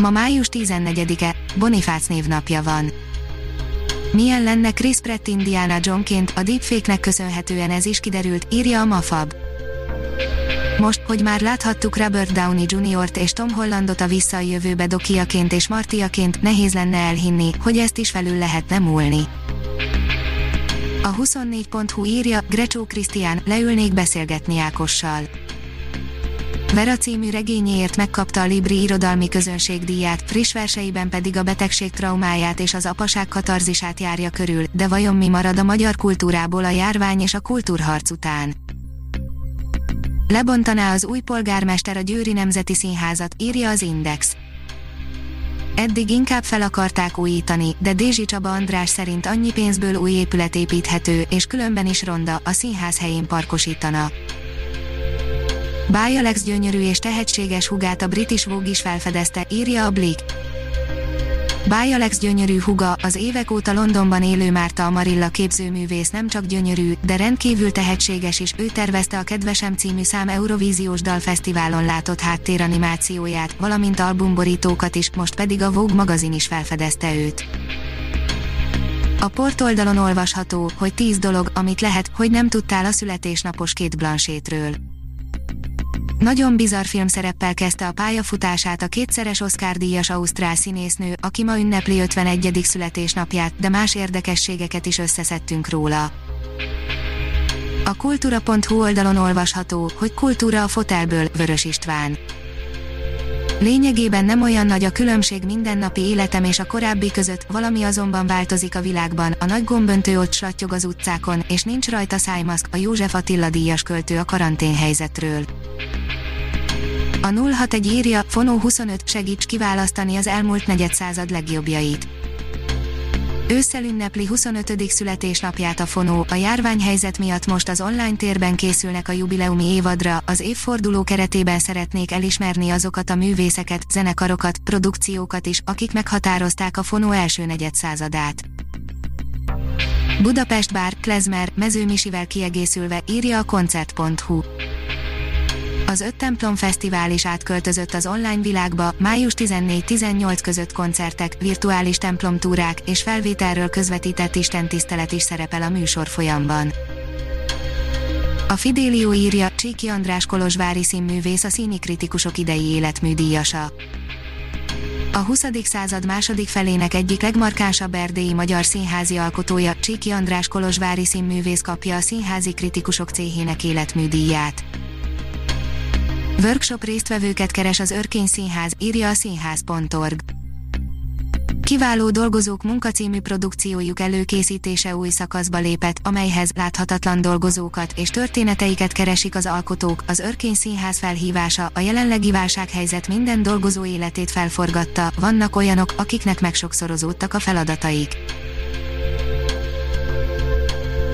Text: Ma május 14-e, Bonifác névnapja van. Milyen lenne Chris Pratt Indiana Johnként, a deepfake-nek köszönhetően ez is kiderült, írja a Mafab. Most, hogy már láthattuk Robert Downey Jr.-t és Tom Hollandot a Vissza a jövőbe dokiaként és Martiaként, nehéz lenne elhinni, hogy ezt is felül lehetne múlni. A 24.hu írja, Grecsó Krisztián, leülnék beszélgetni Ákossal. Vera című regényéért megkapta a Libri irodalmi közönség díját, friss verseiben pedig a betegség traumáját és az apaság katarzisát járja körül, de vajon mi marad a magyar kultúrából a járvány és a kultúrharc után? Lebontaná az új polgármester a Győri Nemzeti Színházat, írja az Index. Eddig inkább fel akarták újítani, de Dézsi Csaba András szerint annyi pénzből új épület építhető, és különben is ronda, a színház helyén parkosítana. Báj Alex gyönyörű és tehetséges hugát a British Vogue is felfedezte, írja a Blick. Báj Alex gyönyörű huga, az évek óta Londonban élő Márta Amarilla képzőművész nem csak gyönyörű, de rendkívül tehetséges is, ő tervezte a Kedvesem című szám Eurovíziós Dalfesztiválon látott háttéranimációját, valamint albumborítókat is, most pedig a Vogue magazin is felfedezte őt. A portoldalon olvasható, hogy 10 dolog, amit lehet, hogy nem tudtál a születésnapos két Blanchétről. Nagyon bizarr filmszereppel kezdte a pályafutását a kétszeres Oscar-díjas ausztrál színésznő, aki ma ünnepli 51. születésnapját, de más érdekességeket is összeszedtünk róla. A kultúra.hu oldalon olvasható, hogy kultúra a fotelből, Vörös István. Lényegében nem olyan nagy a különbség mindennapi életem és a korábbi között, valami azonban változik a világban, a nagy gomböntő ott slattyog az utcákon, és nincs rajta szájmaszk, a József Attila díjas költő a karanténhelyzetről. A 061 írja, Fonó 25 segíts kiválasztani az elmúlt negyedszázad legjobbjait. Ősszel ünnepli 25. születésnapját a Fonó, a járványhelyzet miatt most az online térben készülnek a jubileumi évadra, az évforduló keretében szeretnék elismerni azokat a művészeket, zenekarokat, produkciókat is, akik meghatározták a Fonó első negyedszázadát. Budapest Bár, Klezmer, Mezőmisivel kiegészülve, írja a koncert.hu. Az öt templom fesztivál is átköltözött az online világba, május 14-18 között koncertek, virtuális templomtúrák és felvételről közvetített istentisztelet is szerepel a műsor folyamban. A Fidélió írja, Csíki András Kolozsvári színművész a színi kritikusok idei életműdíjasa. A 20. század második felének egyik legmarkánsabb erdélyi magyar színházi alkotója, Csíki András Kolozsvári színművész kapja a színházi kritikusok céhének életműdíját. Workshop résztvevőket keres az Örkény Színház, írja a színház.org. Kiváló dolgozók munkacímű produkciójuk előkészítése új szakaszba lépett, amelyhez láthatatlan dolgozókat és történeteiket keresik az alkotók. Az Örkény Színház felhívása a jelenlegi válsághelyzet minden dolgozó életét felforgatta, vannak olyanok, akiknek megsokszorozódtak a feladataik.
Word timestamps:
Ma 0.00 0.10
május 0.10 0.48
14-e, 0.50 1.36
Bonifác 1.56 2.06
névnapja 2.06 2.62
van. 2.62 2.90
Milyen 4.12 4.42
lenne 4.42 4.72
Chris 4.72 4.98
Pratt 4.98 5.28
Indiana 5.28 5.76
Johnként, 5.80 6.32
a 6.36 6.42
deepfake-nek 6.42 7.00
köszönhetően 7.00 7.70
ez 7.70 7.86
is 7.86 8.00
kiderült, 8.00 8.46
írja 8.50 8.80
a 8.80 8.84
Mafab. 8.84 9.34
Most, 10.78 11.00
hogy 11.06 11.22
már 11.22 11.40
láthattuk 11.40 11.96
Robert 11.96 12.32
Downey 12.32 12.64
Jr.-t 12.68 13.16
és 13.16 13.32
Tom 13.32 13.50
Hollandot 13.50 14.00
a 14.00 14.06
Vissza 14.06 14.36
a 14.36 14.40
jövőbe 14.40 14.86
dokiaként 14.86 15.52
és 15.52 15.68
Martiaként, 15.68 16.42
nehéz 16.42 16.74
lenne 16.74 16.98
elhinni, 16.98 17.50
hogy 17.62 17.78
ezt 17.78 17.98
is 17.98 18.10
felül 18.10 18.38
lehetne 18.38 18.78
múlni. 18.78 19.20
A 21.02 21.14
24.hu 21.14 22.04
írja, 22.04 22.40
Grecsó 22.48 22.84
Krisztián, 22.84 23.40
leülnék 23.44 23.94
beszélgetni 23.94 24.58
Ákossal. 24.58 25.39
Vera 26.74 26.96
című 26.96 27.30
regényéért 27.30 27.96
megkapta 27.96 28.40
a 28.40 28.46
Libri 28.46 28.82
irodalmi 28.82 29.28
közönség 29.28 29.84
díját, 29.84 30.22
friss 30.26 30.52
verseiben 30.52 31.08
pedig 31.08 31.36
a 31.36 31.42
betegség 31.42 31.90
traumáját 31.90 32.60
és 32.60 32.74
az 32.74 32.86
apaság 32.86 33.28
katarzisát 33.28 34.00
járja 34.00 34.30
körül, 34.30 34.64
de 34.72 34.88
vajon 34.88 35.16
mi 35.16 35.28
marad 35.28 35.58
a 35.58 35.62
magyar 35.62 35.96
kultúrából 35.96 36.64
a 36.64 36.70
járvány 36.70 37.20
és 37.20 37.34
a 37.34 37.40
kultúrharc 37.40 38.10
után? 38.10 38.54
Lebontaná 40.28 40.92
az 40.92 41.04
új 41.04 41.20
polgármester 41.20 41.96
a 41.96 42.00
Győri 42.00 42.32
Nemzeti 42.32 42.74
Színházat, 42.74 43.34
írja 43.38 43.70
az 43.70 43.82
Index. 43.82 44.36
Eddig 45.74 46.10
inkább 46.10 46.44
fel 46.44 46.62
akarták 46.62 47.18
újítani, 47.18 47.76
de 47.78 47.92
Dézsi 47.92 48.24
Csaba 48.24 48.52
András 48.52 48.88
szerint 48.88 49.26
annyi 49.26 49.52
pénzből 49.52 49.94
új 49.94 50.12
épület 50.12 50.54
építhető, 50.54 51.24
és 51.30 51.44
különben 51.44 51.86
is 51.86 52.04
ronda, 52.04 52.40
a 52.44 52.52
színház 52.52 52.98
helyén 52.98 53.26
parkosítana. 53.26 54.10
Báj 55.90 56.16
Alex 56.16 56.42
gyönyörű 56.42 56.80
és 56.80 56.98
tehetséges 56.98 57.66
hugát 57.66 58.02
a 58.02 58.06
British 58.06 58.48
Vogue 58.48 58.68
is 58.68 58.80
felfedezte, 58.80 59.46
írja 59.50 59.84
a 59.84 59.90
Blick. 59.90 60.24
Báj 61.68 61.92
Alex 61.92 62.18
gyönyörű 62.18 62.60
huga, 62.60 62.96
az 63.02 63.14
évek 63.14 63.50
óta 63.50 63.72
Londonban 63.72 64.22
élő 64.22 64.50
Márta 64.50 64.86
Amarilla 64.86 65.28
képzőművész 65.28 66.10
nem 66.10 66.28
csak 66.28 66.46
gyönyörű, 66.46 66.92
de 67.06 67.16
rendkívül 67.16 67.72
tehetséges 67.72 68.40
is, 68.40 68.54
ő 68.56 68.66
tervezte 68.66 69.18
a 69.18 69.22
Kedvesem 69.22 69.74
című 69.74 70.02
szám 70.02 70.28
Eurovíziós 70.28 71.00
Dalfesztiválon 71.00 71.84
látott 71.84 72.20
háttéranimációját, 72.20 73.56
valamint 73.58 74.00
albumborítókat 74.00 74.94
is, 74.94 75.10
most 75.16 75.34
pedig 75.34 75.62
a 75.62 75.70
Vogue 75.70 75.94
magazin 75.94 76.32
is 76.32 76.46
felfedezte 76.46 77.14
őt. 77.14 77.44
A 79.20 79.28
portoldalon 79.28 79.96
olvasható, 79.96 80.70
hogy 80.78 80.94
10 80.94 81.18
dolog, 81.18 81.50
amit 81.54 81.80
lehet, 81.80 82.10
hogy 82.14 82.30
nem 82.30 82.48
tudtál 82.48 82.84
a 82.84 82.92
születésnapos 82.92 83.72
két 83.72 83.96
Blanchétről. 83.96 84.74
Nagyon 86.20 86.56
bizarr 86.56 86.84
filmszereppel 86.84 87.54
kezdte 87.54 87.86
a 87.86 87.92
pályafutását 87.92 88.82
a 88.82 88.86
kétszeres 88.86 89.40
Oscar-díjas 89.40 90.10
ausztrál 90.10 90.54
színésznő, 90.54 91.14
aki 91.20 91.44
ma 91.44 91.58
ünnepli 91.58 92.00
51. 92.00 92.60
születésnapját, 92.62 93.52
de 93.60 93.68
más 93.68 93.94
érdekességeket 93.94 94.86
is 94.86 94.98
összeszedtünk 94.98 95.68
róla. 95.68 96.12
A 97.84 97.94
kultúra.hu 97.96 98.80
oldalon 98.80 99.16
olvasható, 99.16 99.90
hogy 99.98 100.14
kultúra 100.14 100.62
a 100.62 100.68
fotelből, 100.68 101.28
Vörös 101.36 101.64
István. 101.64 102.18
Lényegében 103.60 104.24
nem 104.24 104.42
olyan 104.42 104.66
nagy 104.66 104.84
a 104.84 104.90
különbség 104.90 105.44
mindennapi 105.44 106.00
életem 106.00 106.44
és 106.44 106.58
a 106.58 106.66
korábbi 106.66 107.10
között, 107.10 107.46
valami 107.48 107.82
azonban 107.82 108.26
változik 108.26 108.74
a 108.74 108.80
világban, 108.80 109.34
a 109.38 109.44
nagy 109.44 109.64
gomböntő 109.64 110.18
ott 110.18 110.32
slattyog 110.32 110.72
az 110.72 110.84
utcákon, 110.84 111.44
és 111.48 111.62
nincs 111.62 111.88
rajta 111.88 112.18
szájmaszk, 112.18 112.68
a 112.72 112.76
József 112.76 113.14
Attila 113.14 113.50
díjas 113.50 113.82
költő 113.82 114.18
a 114.18 114.24
karanténhelyzetről. 114.24 115.44
A 117.22 117.26
061 117.26 117.86
írja, 117.86 118.22
Fonó 118.26 118.58
25 118.58 119.08
segíts 119.08 119.46
kiválasztani 119.46 120.16
az 120.16 120.26
elmúlt 120.26 120.66
negyedszázad 120.66 121.30
legjobbjait. 121.30 122.08
Ősszel 123.48 123.84
ünnepli 123.84 124.26
25. 124.26 124.90
születésnapját 124.90 125.80
a 125.80 125.86
Fonó, 125.86 126.26
a 126.28 126.34
járványhelyzet 126.34 127.18
miatt 127.18 127.46
most 127.46 127.68
az 127.68 127.80
online 127.80 128.16
térben 128.16 128.56
készülnek 128.56 129.08
a 129.08 129.12
jubileumi 129.12 129.64
évadra, 129.64 130.22
az 130.26 130.40
évforduló 130.40 131.02
keretében 131.02 131.58
szeretnék 131.58 132.12
elismerni 132.12 132.70
azokat 132.70 133.10
a 133.10 133.14
művészeket, 133.14 133.82
zenekarokat, 133.90 134.58
produkciókat 134.58 135.46
is, 135.46 135.62
akik 135.64 135.92
meghatározták 135.92 136.76
a 136.76 136.82
Fonó 136.82 137.10
első 137.10 137.46
negyedszázadát. 137.46 138.42
Budapest 140.22 140.72
Bár, 140.72 140.96
Klezmer, 141.00 141.52
Mezőmisivel 141.54 142.26
kiegészülve, 142.26 143.02
írja 143.06 143.38
a 143.38 143.44
koncert.hu. 143.44 144.40
Az 145.90 146.00
öt 146.00 146.14
templom 146.14 146.56
fesztivál 146.56 147.10
is 147.10 147.26
átköltözött 147.26 147.94
az 147.94 148.06
online 148.06 148.42
világba, 148.42 148.94
május 148.98 149.32
14-18 149.36 150.38
között 150.42 150.72
koncertek, 150.72 151.36
virtuális 151.40 151.98
templomtúrák 151.98 152.80
és 152.84 153.02
felvételről 153.02 153.68
közvetített 153.68 154.34
istentisztelet 154.34 155.12
is 155.12 155.22
szerepel 155.22 155.62
a 155.62 155.68
műsor 155.68 156.06
folyamban. 156.06 156.72
A 158.48 158.56
Fidélió 158.56 159.12
írja, 159.12 159.50
Csíki 159.56 159.88
András 159.88 160.26
Kolozsvári 160.26 160.84
színművész 160.84 161.44
a 161.44 161.48
színi 161.48 161.78
kritikusok 161.78 162.38
idei 162.38 162.64
életműdíjasa. 162.64 163.72
A 165.12 165.18
20. 165.18 165.44
század 165.62 166.06
második 166.06 166.48
felének 166.48 166.94
egyik 166.94 167.22
legmarkánsabb 167.22 167.94
erdélyi 167.94 168.32
magyar 168.32 168.64
színházi 168.64 169.16
alkotója, 169.16 169.74
Csíki 169.80 170.10
András 170.10 170.48
Kolozsvári 170.48 171.04
színművész 171.04 171.60
kapja 171.60 171.96
a 171.96 172.00
színházi 172.00 172.52
kritikusok 172.52 173.10
céhének 173.10 173.64
életműdíját. 173.64 174.69
Workshop 176.42 176.84
résztvevőket 176.84 177.50
keres 177.50 177.80
az 177.80 177.90
Örkény 177.90 178.26
Színház, 178.26 178.72
írja 178.78 179.08
a 179.08 179.14
színház.org. 179.14 180.20
Kiváló 181.62 182.10
dolgozók 182.10 182.62
munkacímű 182.62 183.20
produkciójuk 183.20 184.00
előkészítése 184.00 184.96
új 184.96 185.08
szakaszba 185.08 185.58
lépett, 185.58 186.00
amelyhez 186.02 186.50
láthatatlan 186.54 187.20
dolgozókat 187.20 187.92
és 187.96 188.10
történeteiket 188.10 188.92
keresik 188.92 189.34
az 189.34 189.46
alkotók. 189.46 190.04
Az 190.06 190.18
Örkény 190.18 190.54
Színház 190.54 190.98
felhívása 190.98 191.70
a 191.74 191.80
jelenlegi 191.80 192.30
válsághelyzet 192.30 193.08
minden 193.08 193.42
dolgozó 193.42 193.84
életét 193.84 194.30
felforgatta, 194.30 195.12
vannak 195.18 195.56
olyanok, 195.56 195.94
akiknek 195.96 196.40
megsokszorozódtak 196.40 197.34
a 197.34 197.38
feladataik. 197.38 198.16